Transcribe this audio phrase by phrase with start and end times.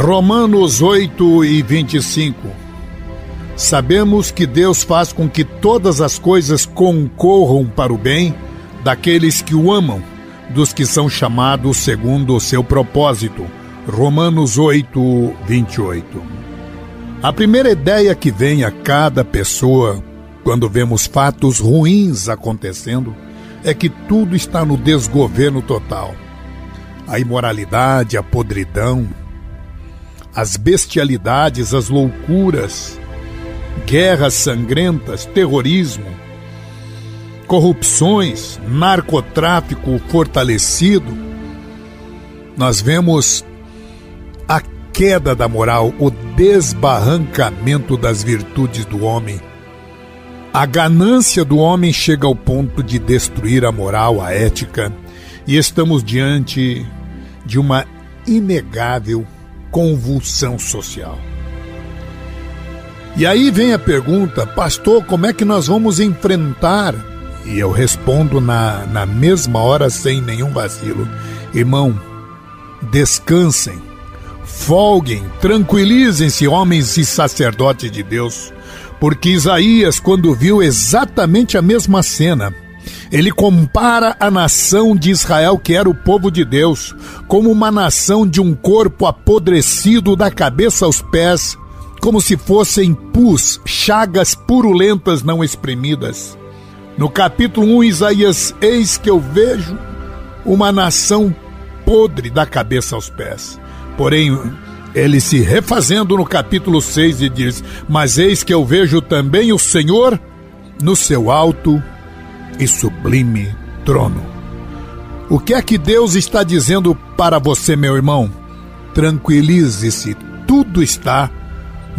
[0.00, 2.48] Romanos 8 e 25
[3.56, 8.32] Sabemos que Deus faz com que todas as coisas concorram para o bem
[8.84, 10.00] daqueles que o amam,
[10.50, 13.44] dos que são chamados segundo o seu propósito.
[13.88, 16.22] Romanos 8, 28.
[17.20, 20.00] A primeira ideia que vem a cada pessoa
[20.44, 23.16] quando vemos fatos ruins acontecendo
[23.64, 26.14] é que tudo está no desgoverno total.
[27.08, 29.08] A imoralidade, a podridão,
[30.34, 32.98] as bestialidades, as loucuras,
[33.86, 36.06] guerras sangrentas, terrorismo,
[37.46, 41.16] corrupções, narcotráfico fortalecido,
[42.56, 43.44] nós vemos
[44.46, 44.60] a
[44.92, 49.40] queda da moral, o desbarrancamento das virtudes do homem.
[50.52, 54.92] A ganância do homem chega ao ponto de destruir a moral, a ética,
[55.46, 56.84] e estamos diante
[57.46, 57.86] de uma
[58.26, 59.26] inegável
[59.70, 61.18] convulsão social.
[63.16, 66.94] E aí vem a pergunta, pastor, como é que nós vamos enfrentar?
[67.44, 71.08] E eu respondo na, na mesma hora, sem nenhum vacilo:
[71.52, 71.98] irmão,
[72.92, 73.80] descansem,
[74.44, 78.52] folguem, tranquilizem-se, homens e sacerdotes de Deus,
[79.00, 82.54] porque Isaías, quando viu exatamente a mesma cena,
[83.10, 86.94] ele compara a nação de Israel, que era o povo de Deus,
[87.26, 91.56] como uma nação de um corpo apodrecido da cabeça aos pés,
[92.00, 96.36] como se fossem pus, chagas purulentas não exprimidas.
[96.96, 99.78] No capítulo 1, Isaías, eis que eu vejo
[100.44, 101.34] uma nação
[101.84, 103.58] podre da cabeça aos pés.
[103.96, 104.38] Porém,
[104.94, 109.58] ele se refazendo no capítulo 6 e diz: Mas eis que eu vejo também o
[109.58, 110.20] Senhor
[110.82, 111.82] no seu alto
[112.58, 114.22] e sublime trono.
[115.30, 118.30] O que é que Deus está dizendo para você, meu irmão?
[118.94, 120.16] Tranquilize-se,
[120.46, 121.30] tudo está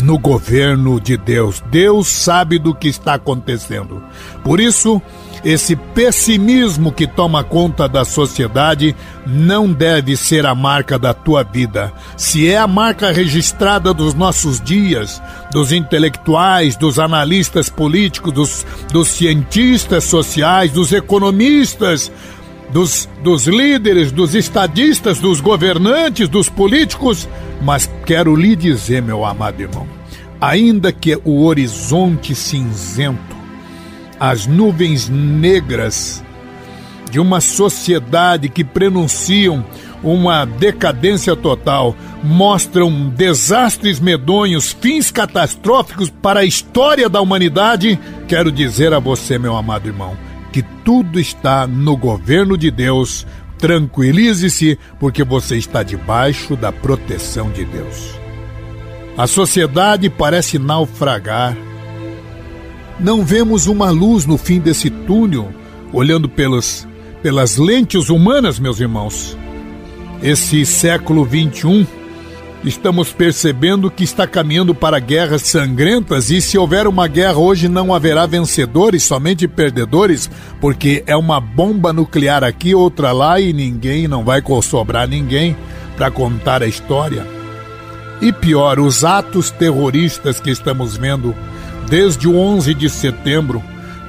[0.04, 1.64] no governo de Deus.
[1.70, 4.02] Deus sabe do que está acontecendo.
[4.44, 5.02] Por isso,
[5.44, 8.96] esse pessimismo que toma conta da sociedade
[9.26, 11.94] não deve ser a marca da tua vida.
[12.18, 15.22] Se é a marca registrada dos nossos dias,
[15.52, 22.12] dos intelectuais, dos analistas políticos, dos, dos cientistas sociais, dos economistas,
[22.72, 27.28] dos, dos líderes, dos estadistas, dos governantes, dos políticos,
[27.62, 29.88] mas quero lhe dizer, meu amado irmão,
[30.40, 33.39] ainda que o horizonte cinzento
[34.20, 36.24] as nuvens negras
[37.10, 39.66] de uma sociedade que prenunciam
[40.04, 48.94] uma decadência total, mostram desastres medonhos, fins catastróficos para a história da humanidade, quero dizer
[48.94, 50.16] a você, meu amado irmão,
[50.52, 53.26] que tudo está no governo de Deus.
[53.58, 58.18] Tranquilize-se, porque você está debaixo da proteção de Deus.
[59.18, 61.58] A sociedade parece naufragar
[63.00, 65.50] não vemos uma luz no fim desse túnel,
[65.94, 66.88] olhando pelos,
[67.24, 69.38] pelas lentes humanas, meus irmãos.
[70.22, 71.88] Esse século 21,
[72.64, 77.94] estamos percebendo que está caminhando para guerras sangrentas e se houver uma guerra hoje não
[77.96, 80.30] haverá vencedores, somente perdedores,
[80.60, 85.56] porque é uma bomba nuclear aqui, outra lá e ninguém, não vai sobrar ninguém
[85.96, 87.26] para contar a história.
[88.22, 91.34] E pior, os atos terroristas que estamos vendo
[91.90, 93.64] desde o 11 de setembro,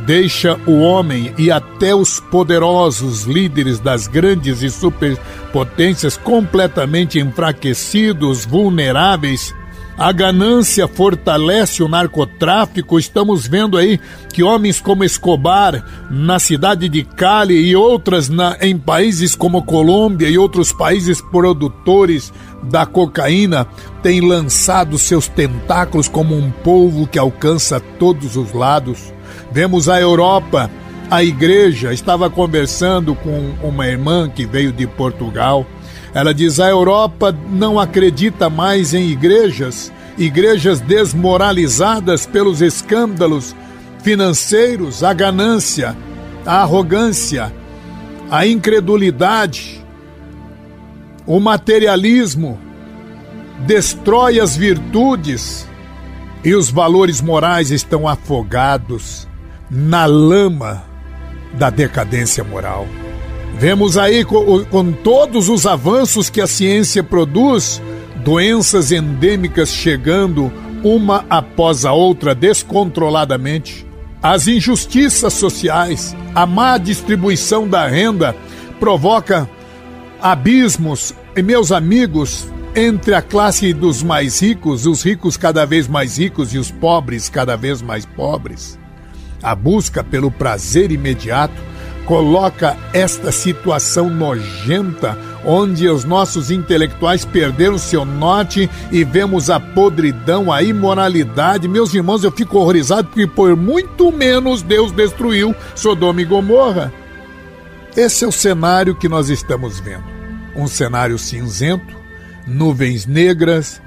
[0.06, 9.54] deixa o homem e até os poderosos líderes das grandes e superpotências completamente enfraquecidos, vulneráveis.
[10.00, 12.99] A ganância fortalece o narcotráfico.
[12.99, 14.00] Estamos vendo aí
[14.33, 20.26] que homens como Escobar, na cidade de Cali e outras na, em países como Colômbia
[20.30, 23.66] e outros países produtores da cocaína
[24.02, 29.12] tem lançado seus tentáculos como um polvo que alcança todos os lados.
[29.52, 30.71] Vemos a Europa,
[31.11, 35.66] a igreja, estava conversando com uma irmã que veio de Portugal.
[36.14, 43.54] Ela diz: a Europa não acredita mais em igrejas, igrejas desmoralizadas pelos escândalos
[44.02, 45.96] financeiros, a ganância,
[46.44, 47.52] a arrogância,
[48.30, 49.80] a incredulidade
[51.30, 52.58] o materialismo
[53.66, 55.64] destrói as virtudes
[56.42, 59.28] e os valores morais estão afogados.
[59.70, 60.82] na lama
[61.52, 62.88] da decadência moral.
[63.60, 67.82] Vemos aí com, com todos os avanços que a ciência produz,
[68.24, 70.50] doenças endêmicas chegando
[70.82, 73.86] uma após a outra descontroladamente,
[74.22, 78.34] as injustiças sociais, a má distribuição da renda
[78.78, 79.46] provoca
[80.22, 86.16] abismos, e meus amigos, entre a classe dos mais ricos, os ricos cada vez mais
[86.16, 88.78] ricos e os pobres cada vez mais pobres.
[89.42, 91.68] A busca pelo prazer imediato
[92.10, 100.52] coloca esta situação nojenta onde os nossos intelectuais perderam seu norte e vemos a podridão,
[100.52, 101.68] a imoralidade.
[101.68, 106.92] Meus irmãos, eu fico horrorizado porque por muito menos Deus destruiu Sodoma e Gomorra.
[107.96, 110.02] Esse é o cenário que nós estamos vendo.
[110.56, 111.94] Um cenário cinzento,
[112.44, 113.80] nuvens negras,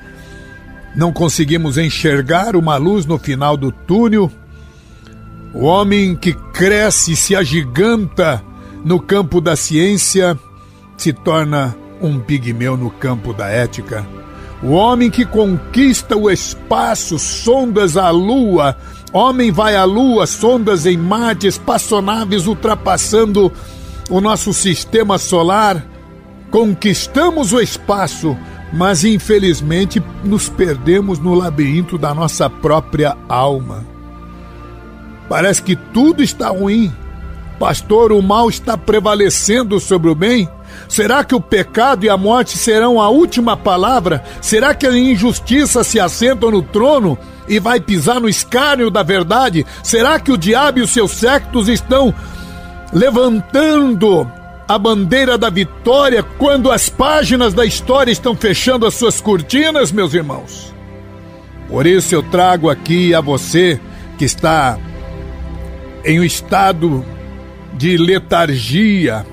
[0.95, 4.31] não conseguimos enxergar uma luz no final do túnel
[5.53, 8.43] o homem que cresce e se agiganta
[8.83, 10.37] no campo da ciência
[10.97, 14.05] se torna um pigmeu no campo da ética.
[14.63, 18.77] O homem que conquista o espaço, sondas a lua,
[19.11, 23.51] homem vai à lua, sondas em Marte, espaçonaves ultrapassando
[24.09, 25.85] o nosso sistema solar,
[26.49, 28.37] conquistamos o espaço,
[28.71, 33.92] mas infelizmente nos perdemos no labirinto da nossa própria alma.
[35.33, 36.93] Parece que tudo está ruim.
[37.57, 40.47] Pastor, o mal está prevalecendo sobre o bem?
[40.87, 44.23] Será que o pecado e a morte serão a última palavra?
[44.43, 49.65] Será que a injustiça se assenta no trono e vai pisar no escárnio da verdade?
[49.81, 52.13] Será que o diabo e os seus sectos estão
[52.93, 54.31] levantando
[54.67, 60.13] a bandeira da vitória quando as páginas da história estão fechando as suas cortinas, meus
[60.13, 60.71] irmãos?
[61.67, 63.81] Por isso eu trago aqui a você
[64.15, 64.77] que está
[66.03, 67.05] em um estado
[67.73, 69.25] de letargia,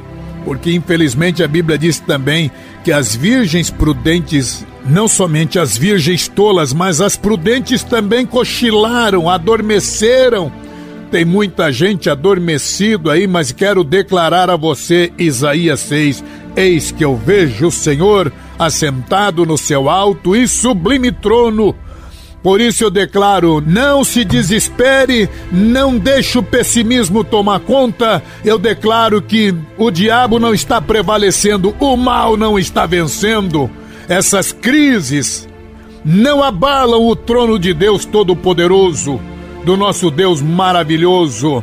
[0.44, 2.50] porque infelizmente a Bíblia diz também
[2.82, 10.50] que as virgens prudentes, não somente as virgens tolas, mas as prudentes também cochilaram, adormeceram.
[11.10, 16.24] Tem muita gente adormecido aí, mas quero declarar a você, Isaías 6,
[16.56, 21.74] Eis que eu vejo o Senhor assentado no seu alto e sublime trono
[22.42, 28.22] por isso eu declaro: não se desespere, não deixe o pessimismo tomar conta.
[28.44, 33.70] Eu declaro que o diabo não está prevalecendo, o mal não está vencendo.
[34.08, 35.48] Essas crises
[36.04, 39.20] não abalam o trono de Deus Todo-Poderoso,
[39.64, 41.62] do nosso Deus maravilhoso.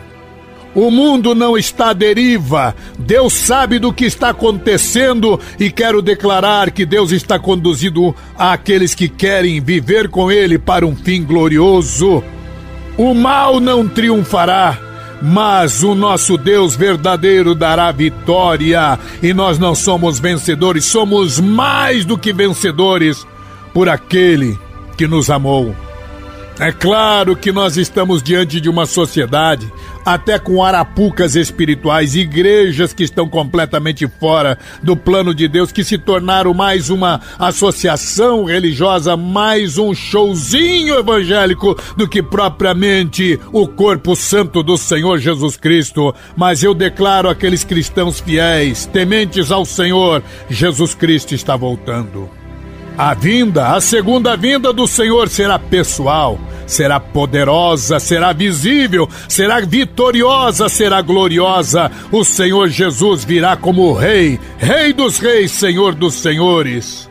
[0.76, 2.76] O mundo não está à deriva.
[3.00, 9.10] Deus sabe do que está acontecendo e quero declarar que Deus está conduzindo aqueles que
[9.10, 12.24] querem viver com Ele para um fim glorioso.
[12.98, 14.78] O mal não triunfará,
[15.22, 19.00] mas o nosso Deus verdadeiro dará vitória.
[19.22, 23.26] E nós não somos vencedores, somos mais do que vencedores
[23.74, 24.58] por aquele
[24.96, 25.76] que nos amou.
[26.60, 29.72] É claro que nós estamos diante de uma sociedade,
[30.04, 36.00] até com arapucas espirituais, igrejas que estão completamente fora do plano de Deus, que se
[36.00, 44.64] tornaram mais uma associação religiosa, mais um showzinho evangélico do que propriamente o corpo santo
[44.64, 46.12] do Senhor Jesus Cristo.
[46.36, 52.47] Mas eu declaro aqueles cristãos fiéis, tementes ao Senhor, Jesus Cristo está voltando.
[52.98, 60.68] A vinda, a segunda vinda do Senhor será pessoal, será poderosa, será visível, será vitoriosa,
[60.68, 61.92] será gloriosa.
[62.12, 67.08] O Senhor Jesus virá como Rei, Rei dos Reis, Senhor dos Senhores.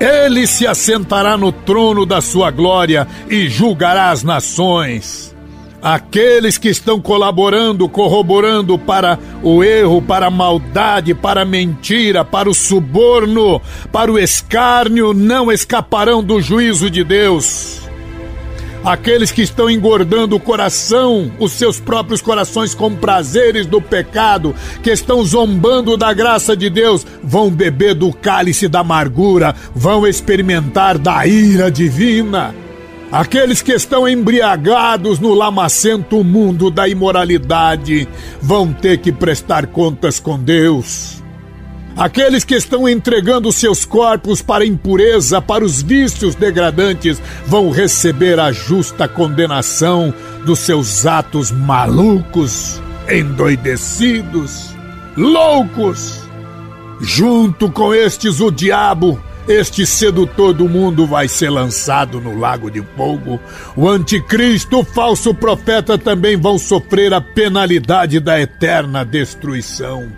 [0.00, 5.37] Ele se assentará no trono da sua glória e julgará as nações.
[5.80, 12.50] Aqueles que estão colaborando, corroborando para o erro, para a maldade, para a mentira, para
[12.50, 13.60] o suborno,
[13.92, 17.78] para o escárnio, não escaparão do juízo de Deus.
[18.84, 24.90] Aqueles que estão engordando o coração, os seus próprios corações com prazeres do pecado, que
[24.90, 31.26] estão zombando da graça de Deus, vão beber do cálice da amargura, vão experimentar da
[31.26, 32.54] ira divina.
[33.10, 38.06] Aqueles que estão embriagados no lamacento mundo da imoralidade
[38.40, 41.22] vão ter que prestar contas com Deus.
[41.96, 48.38] Aqueles que estão entregando seus corpos para a impureza, para os vícios degradantes, vão receber
[48.38, 50.12] a justa condenação
[50.44, 54.76] dos seus atos malucos, endoidecidos,
[55.16, 56.20] loucos.
[57.00, 62.82] Junto com estes, o diabo este sedutor do mundo vai ser lançado no lago de
[62.94, 63.40] fogo.
[63.74, 70.12] O anticristo, o falso profeta também vão sofrer a penalidade da eterna destruição.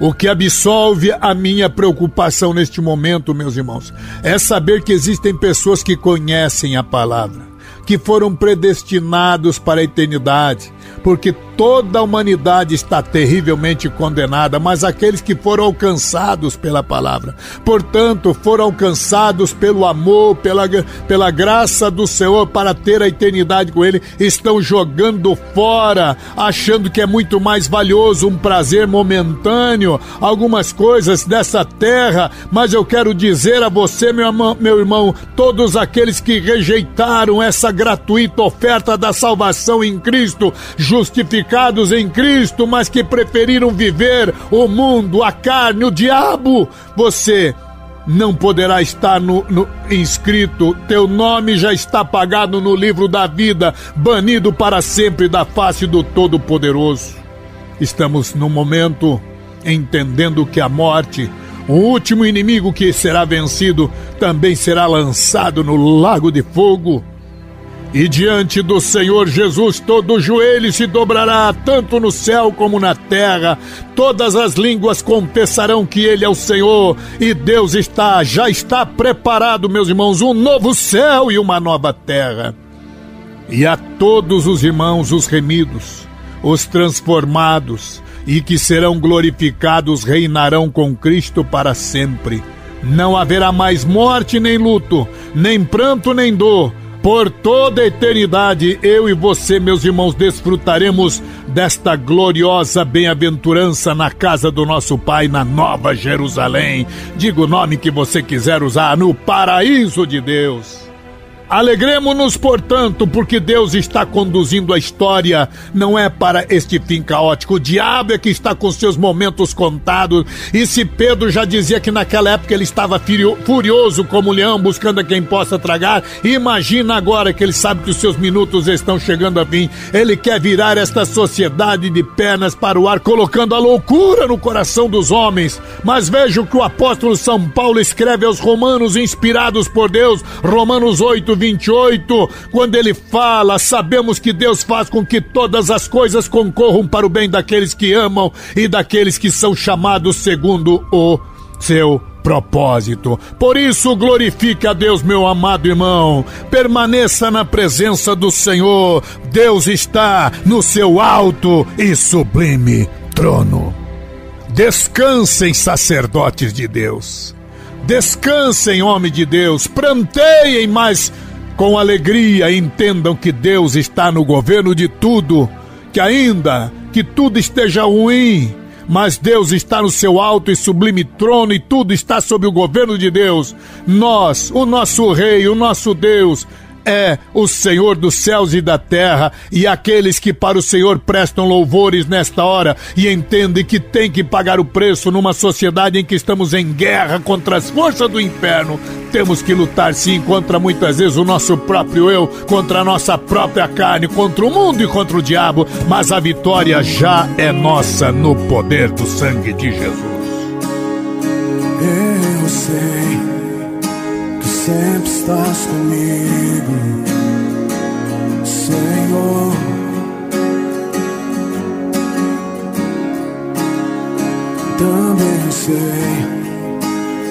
[0.00, 5.82] O que absolve a minha preocupação neste momento, meus irmãos, é saber que existem pessoas
[5.82, 7.42] que conhecem a palavra,
[7.84, 10.72] que foram predestinados para a eternidade,
[11.04, 17.36] porque toda a humanidade está terrivelmente condenada, mas aqueles que foram alcançados pela palavra,
[17.66, 20.66] portanto, foram alcançados pelo amor, pela,
[21.06, 27.02] pela graça do Senhor para ter a eternidade com Ele, estão jogando fora, achando que
[27.02, 33.62] é muito mais valioso um prazer momentâneo, algumas coisas dessa terra, mas eu quero dizer
[33.62, 39.84] a você, meu irmão, meu irmão todos aqueles que rejeitaram essa gratuita oferta da salvação
[39.84, 41.49] em Cristo, justificados
[41.96, 46.68] em Cristo, mas que preferiram viver o mundo, a carne, o diabo.
[46.96, 47.54] Você
[48.06, 53.74] não poderá estar no, no, inscrito, teu nome já está apagado no livro da vida,
[53.94, 57.16] banido para sempre da face do Todo-Poderoso.
[57.80, 59.20] Estamos no momento
[59.64, 61.30] entendendo que a morte,
[61.68, 67.04] o último inimigo que será vencido, também será lançado no lago de fogo.
[67.92, 73.58] E diante do Senhor Jesus todo joelho se dobrará, tanto no céu como na terra.
[73.96, 76.96] Todas as línguas confessarão que Ele é o Senhor.
[77.18, 82.54] E Deus está, já está preparado, meus irmãos, um novo céu e uma nova terra.
[83.48, 86.06] E a todos os irmãos, os remidos,
[86.44, 92.40] os transformados e que serão glorificados, reinarão com Cristo para sempre.
[92.84, 99.08] Não haverá mais morte nem luto, nem pranto nem dor por toda a eternidade, eu
[99.08, 105.94] e você, meus irmãos, desfrutaremos desta gloriosa bem-aventurança na casa do nosso Pai, na Nova
[105.94, 106.86] Jerusalém.
[107.16, 110.89] Diga o nome que você quiser usar, no paraíso de Deus.
[111.50, 117.54] Alegremos-nos, portanto, porque Deus está conduzindo a história, não é para este fim caótico.
[117.54, 120.24] O diabo é que está com seus momentos contados.
[120.54, 123.02] E se Pedro já dizia que naquela época ele estava
[123.44, 127.96] furioso como leão, buscando a quem possa tragar, imagina agora que ele sabe que os
[127.96, 129.68] seus minutos estão chegando a fim.
[129.92, 134.88] Ele quer virar esta sociedade de pernas para o ar, colocando a loucura no coração
[134.88, 135.60] dos homens.
[135.82, 141.00] Mas veja o que o apóstolo São Paulo escreve aos romanos, inspirados por Deus, Romanos
[141.00, 146.86] 8, 28, quando ele fala: Sabemos que Deus faz com que todas as coisas concorram
[146.86, 151.18] para o bem daqueles que amam e daqueles que são chamados segundo o
[151.58, 153.18] seu propósito.
[153.38, 156.24] Por isso, glorifique a Deus, meu amado irmão.
[156.50, 159.02] Permaneça na presença do Senhor.
[159.32, 163.74] Deus está no seu alto e sublime trono.
[164.50, 167.34] Descansem, sacerdotes de Deus.
[167.84, 169.66] Descansem, homem de Deus.
[169.66, 171.12] Planteiem mais
[171.60, 175.46] com alegria entendam que Deus está no governo de tudo,
[175.92, 178.50] que ainda que tudo esteja ruim,
[178.88, 182.96] mas Deus está no seu alto e sublime trono e tudo está sob o governo
[182.96, 183.54] de Deus.
[183.86, 186.48] Nós, o nosso Rei, o nosso Deus,
[186.84, 191.46] é o Senhor dos céus e da terra, e aqueles que para o Senhor prestam
[191.46, 196.14] louvores nesta hora e entendem que tem que pagar o preço numa sociedade em que
[196.14, 198.78] estamos em guerra contra as forças do inferno.
[199.12, 203.66] Temos que lutar sim contra muitas vezes o nosso próprio eu, contra a nossa própria
[203.68, 208.34] carne, contra o mundo e contra o diabo, mas a vitória já é nossa no
[208.46, 210.10] poder do sangue de Jesus.
[211.80, 213.29] Eu sei
[214.66, 216.74] sempre estás comigo,
[218.44, 219.52] Senhor.
[224.78, 226.26] Também sei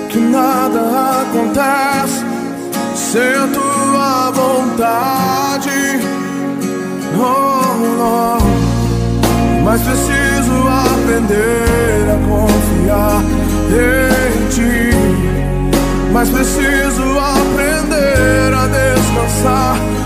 [0.10, 2.26] que nada acontece
[2.96, 5.70] sem tua vontade.
[7.15, 8.39] Oh, oh.
[9.63, 13.24] Mas preciso aprender a confiar
[13.72, 15.09] em ti
[16.12, 19.98] mas preciso aprender a descansar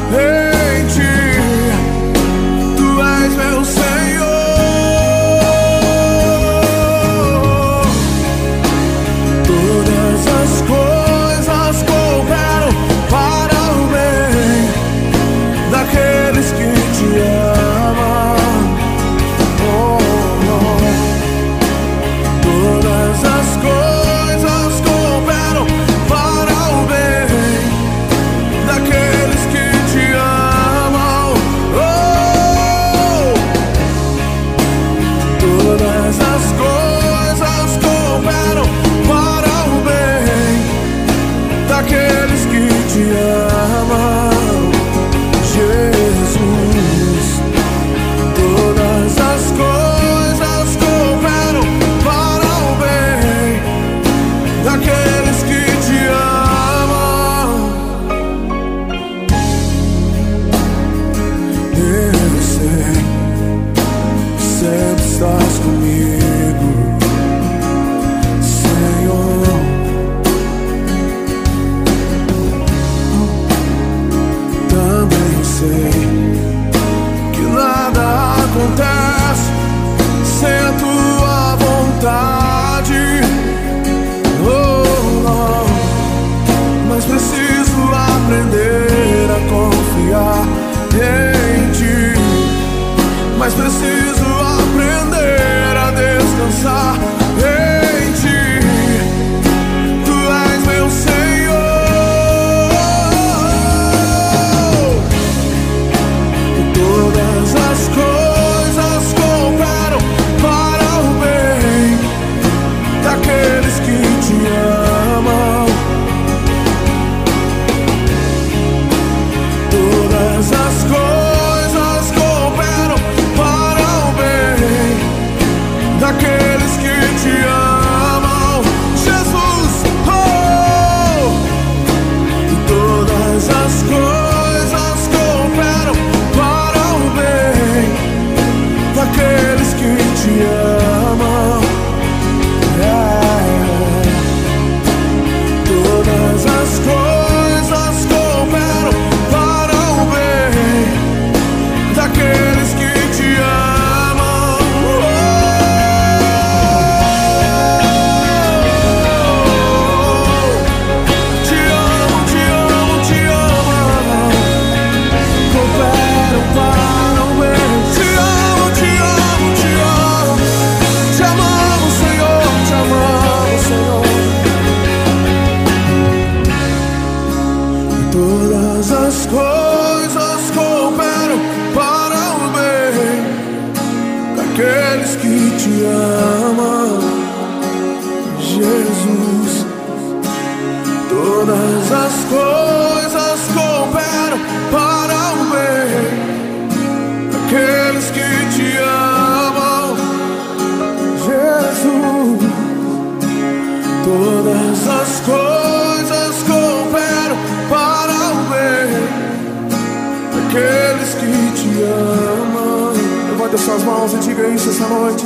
[214.34, 215.26] diga essa noite.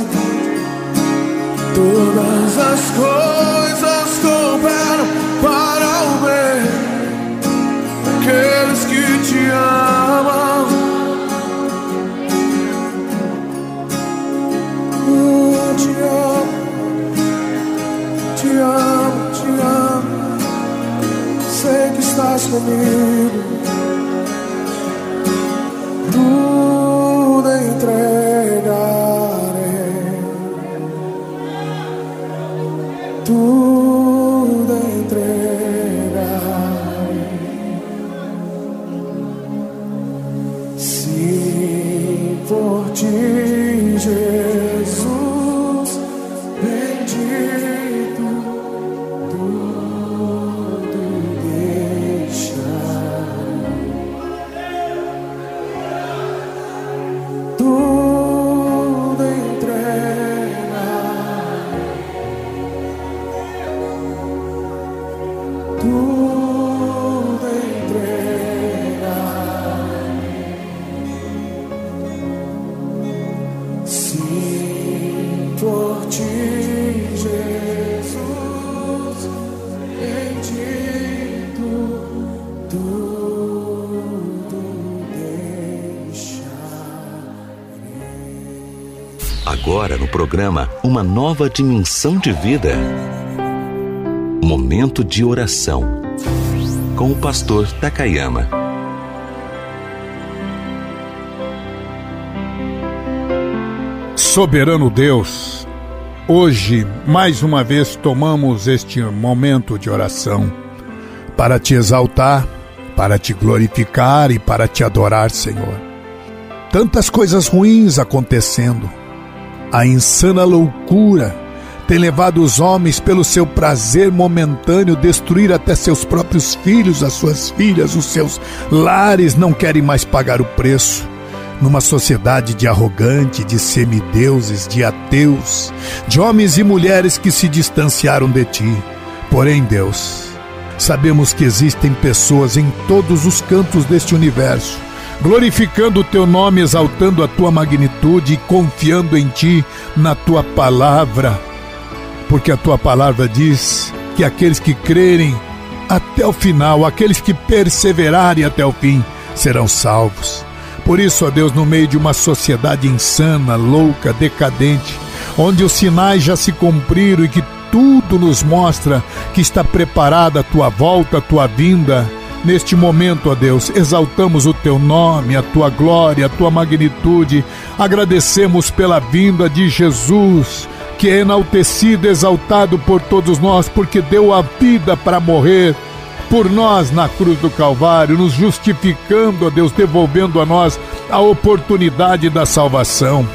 [1.74, 5.06] Todas as coisas cooperam
[5.42, 6.60] para o bem
[8.04, 10.68] daqueles que te amam.
[15.08, 16.52] Eu te amo.
[18.36, 20.08] Te amo, te amo.
[21.48, 23.57] Sei que estás comigo.
[89.50, 92.74] Agora no programa Uma Nova Dimensão de Vida.
[94.44, 96.02] Momento de oração.
[96.94, 98.46] Com o pastor Takayama.
[104.14, 105.66] Soberano Deus,
[106.28, 110.52] hoje mais uma vez tomamos este momento de oração
[111.38, 112.46] para te exaltar,
[112.94, 115.80] para te glorificar e para te adorar, Senhor.
[116.70, 118.97] Tantas coisas ruins acontecendo,
[119.72, 121.48] a insana loucura
[121.88, 127.48] tem levado os homens pelo seu prazer momentâneo destruir até seus próprios filhos, as suas
[127.48, 128.38] filhas, os seus
[128.70, 131.08] lares não querem mais pagar o preço
[131.62, 135.72] numa sociedade de arrogante, de semideuses, de ateus,
[136.06, 138.82] de homens e mulheres que se distanciaram de ti.
[139.30, 140.28] Porém, Deus,
[140.76, 144.78] sabemos que existem pessoas em todos os cantos deste universo,
[145.20, 149.64] glorificando o teu nome, exaltando a tua magnitude e confiando em ti,
[149.96, 151.38] na tua palavra.
[152.28, 155.38] Porque a tua palavra diz que aqueles que crerem
[155.88, 159.04] até o final, aqueles que perseverarem até o fim,
[159.34, 160.44] serão salvos.
[160.84, 164.98] Por isso, ó Deus, no meio de uma sociedade insana, louca, decadente,
[165.36, 169.04] onde os sinais já se cumpriram e que tudo nos mostra
[169.34, 172.10] que está preparada a tua volta, a tua vinda,
[172.48, 177.44] Neste momento, ó Deus, exaltamos o teu nome, a tua glória, a tua magnitude.
[177.78, 184.40] Agradecemos pela vinda de Jesus, que é enaltecido, exaltado por todos nós, porque deu a
[184.40, 185.76] vida para morrer
[186.30, 190.80] por nós na cruz do Calvário, nos justificando, ó Deus, devolvendo a nós
[191.10, 193.28] a oportunidade da salvação.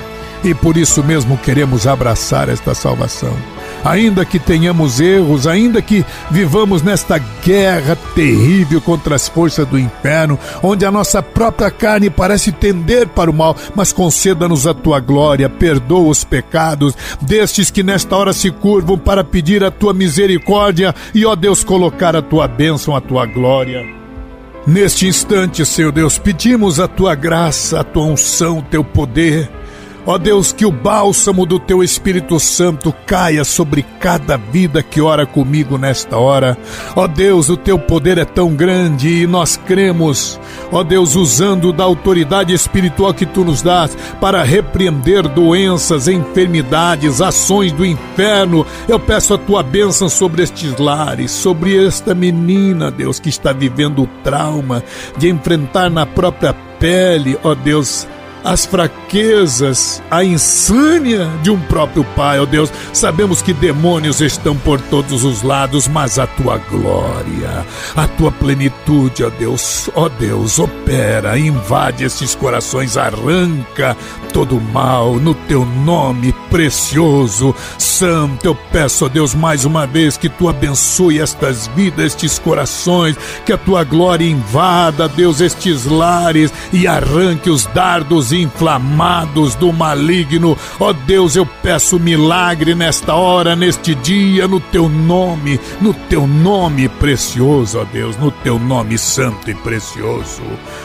[0.44, 3.38] E por isso mesmo queremos abraçar esta salvação
[3.84, 10.40] ainda que tenhamos erros, ainda que vivamos nesta guerra terrível contra as forças do inferno,
[10.62, 15.50] onde a nossa própria carne parece tender para o mal, mas conceda-nos a tua glória,
[15.50, 21.26] perdoa os pecados destes que nesta hora se curvam para pedir a tua misericórdia e,
[21.26, 23.84] ó Deus, colocar a tua bênção, a tua glória.
[24.66, 29.50] Neste instante, Senhor Deus, pedimos a tua graça, a tua unção, o teu poder
[30.06, 35.26] Ó Deus, que o bálsamo do teu Espírito Santo caia sobre cada vida que ora
[35.26, 36.58] comigo nesta hora.
[36.94, 40.38] Ó Deus, o teu poder é tão grande e nós cremos,
[40.72, 47.72] ó Deus, usando da autoridade espiritual que tu nos dás para repreender doenças, enfermidades, ações
[47.72, 48.66] do inferno.
[48.90, 54.04] Eu peço a tua bênção sobre estes lares, sobre esta menina, Deus, que está vivendo
[54.04, 54.84] o trauma
[55.18, 58.06] de enfrentar na própria pele, ó Deus,
[58.44, 62.72] as fraquezas, a insânia de um próprio pai, ó Deus.
[62.92, 69.24] Sabemos que demônios estão por todos os lados, mas a tua glória, a tua plenitude,
[69.24, 73.96] ó Deus, ó Deus, opera, invade esses corações, arranca
[74.34, 78.46] todo o mal no teu nome precioso, santo.
[78.46, 83.54] Eu peço, ó Deus, mais uma vez que tu abençoe estas vidas, estes corações, que
[83.54, 90.58] a tua glória invada, Deus, estes lares e arranque os dardos inflamados do maligno.
[90.80, 96.90] Ó Deus, eu peço milagre nesta hora, neste dia, no teu nome, no teu nome
[96.90, 100.42] precioso, ó Deus, no teu nome santo e precioso.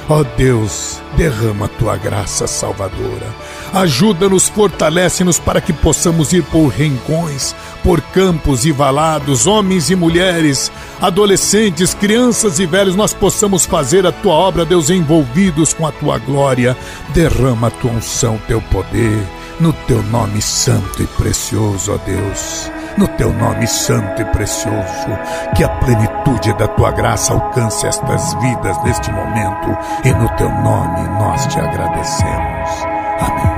[0.08, 3.34] Ó Deus, derrama a tua graça salvadora.
[3.72, 10.70] Ajuda-nos, fortalece-nos para que possamos ir por rincões, por campos e valados, homens e mulheres,
[11.00, 16.18] adolescentes, crianças e velhos, nós possamos fazer a tua obra, Deus, envolvidos com a tua
[16.18, 16.76] glória.
[17.14, 19.26] Derrama a tua unção, teu poder,
[19.60, 22.70] no teu nome santo e precioso, ó Deus.
[22.96, 25.06] No teu nome santo e precioso,
[25.54, 31.08] que a plenitude da tua graça alcance estas vidas neste momento, e no teu nome
[31.18, 32.70] nós te agradecemos.
[33.20, 33.57] Amém.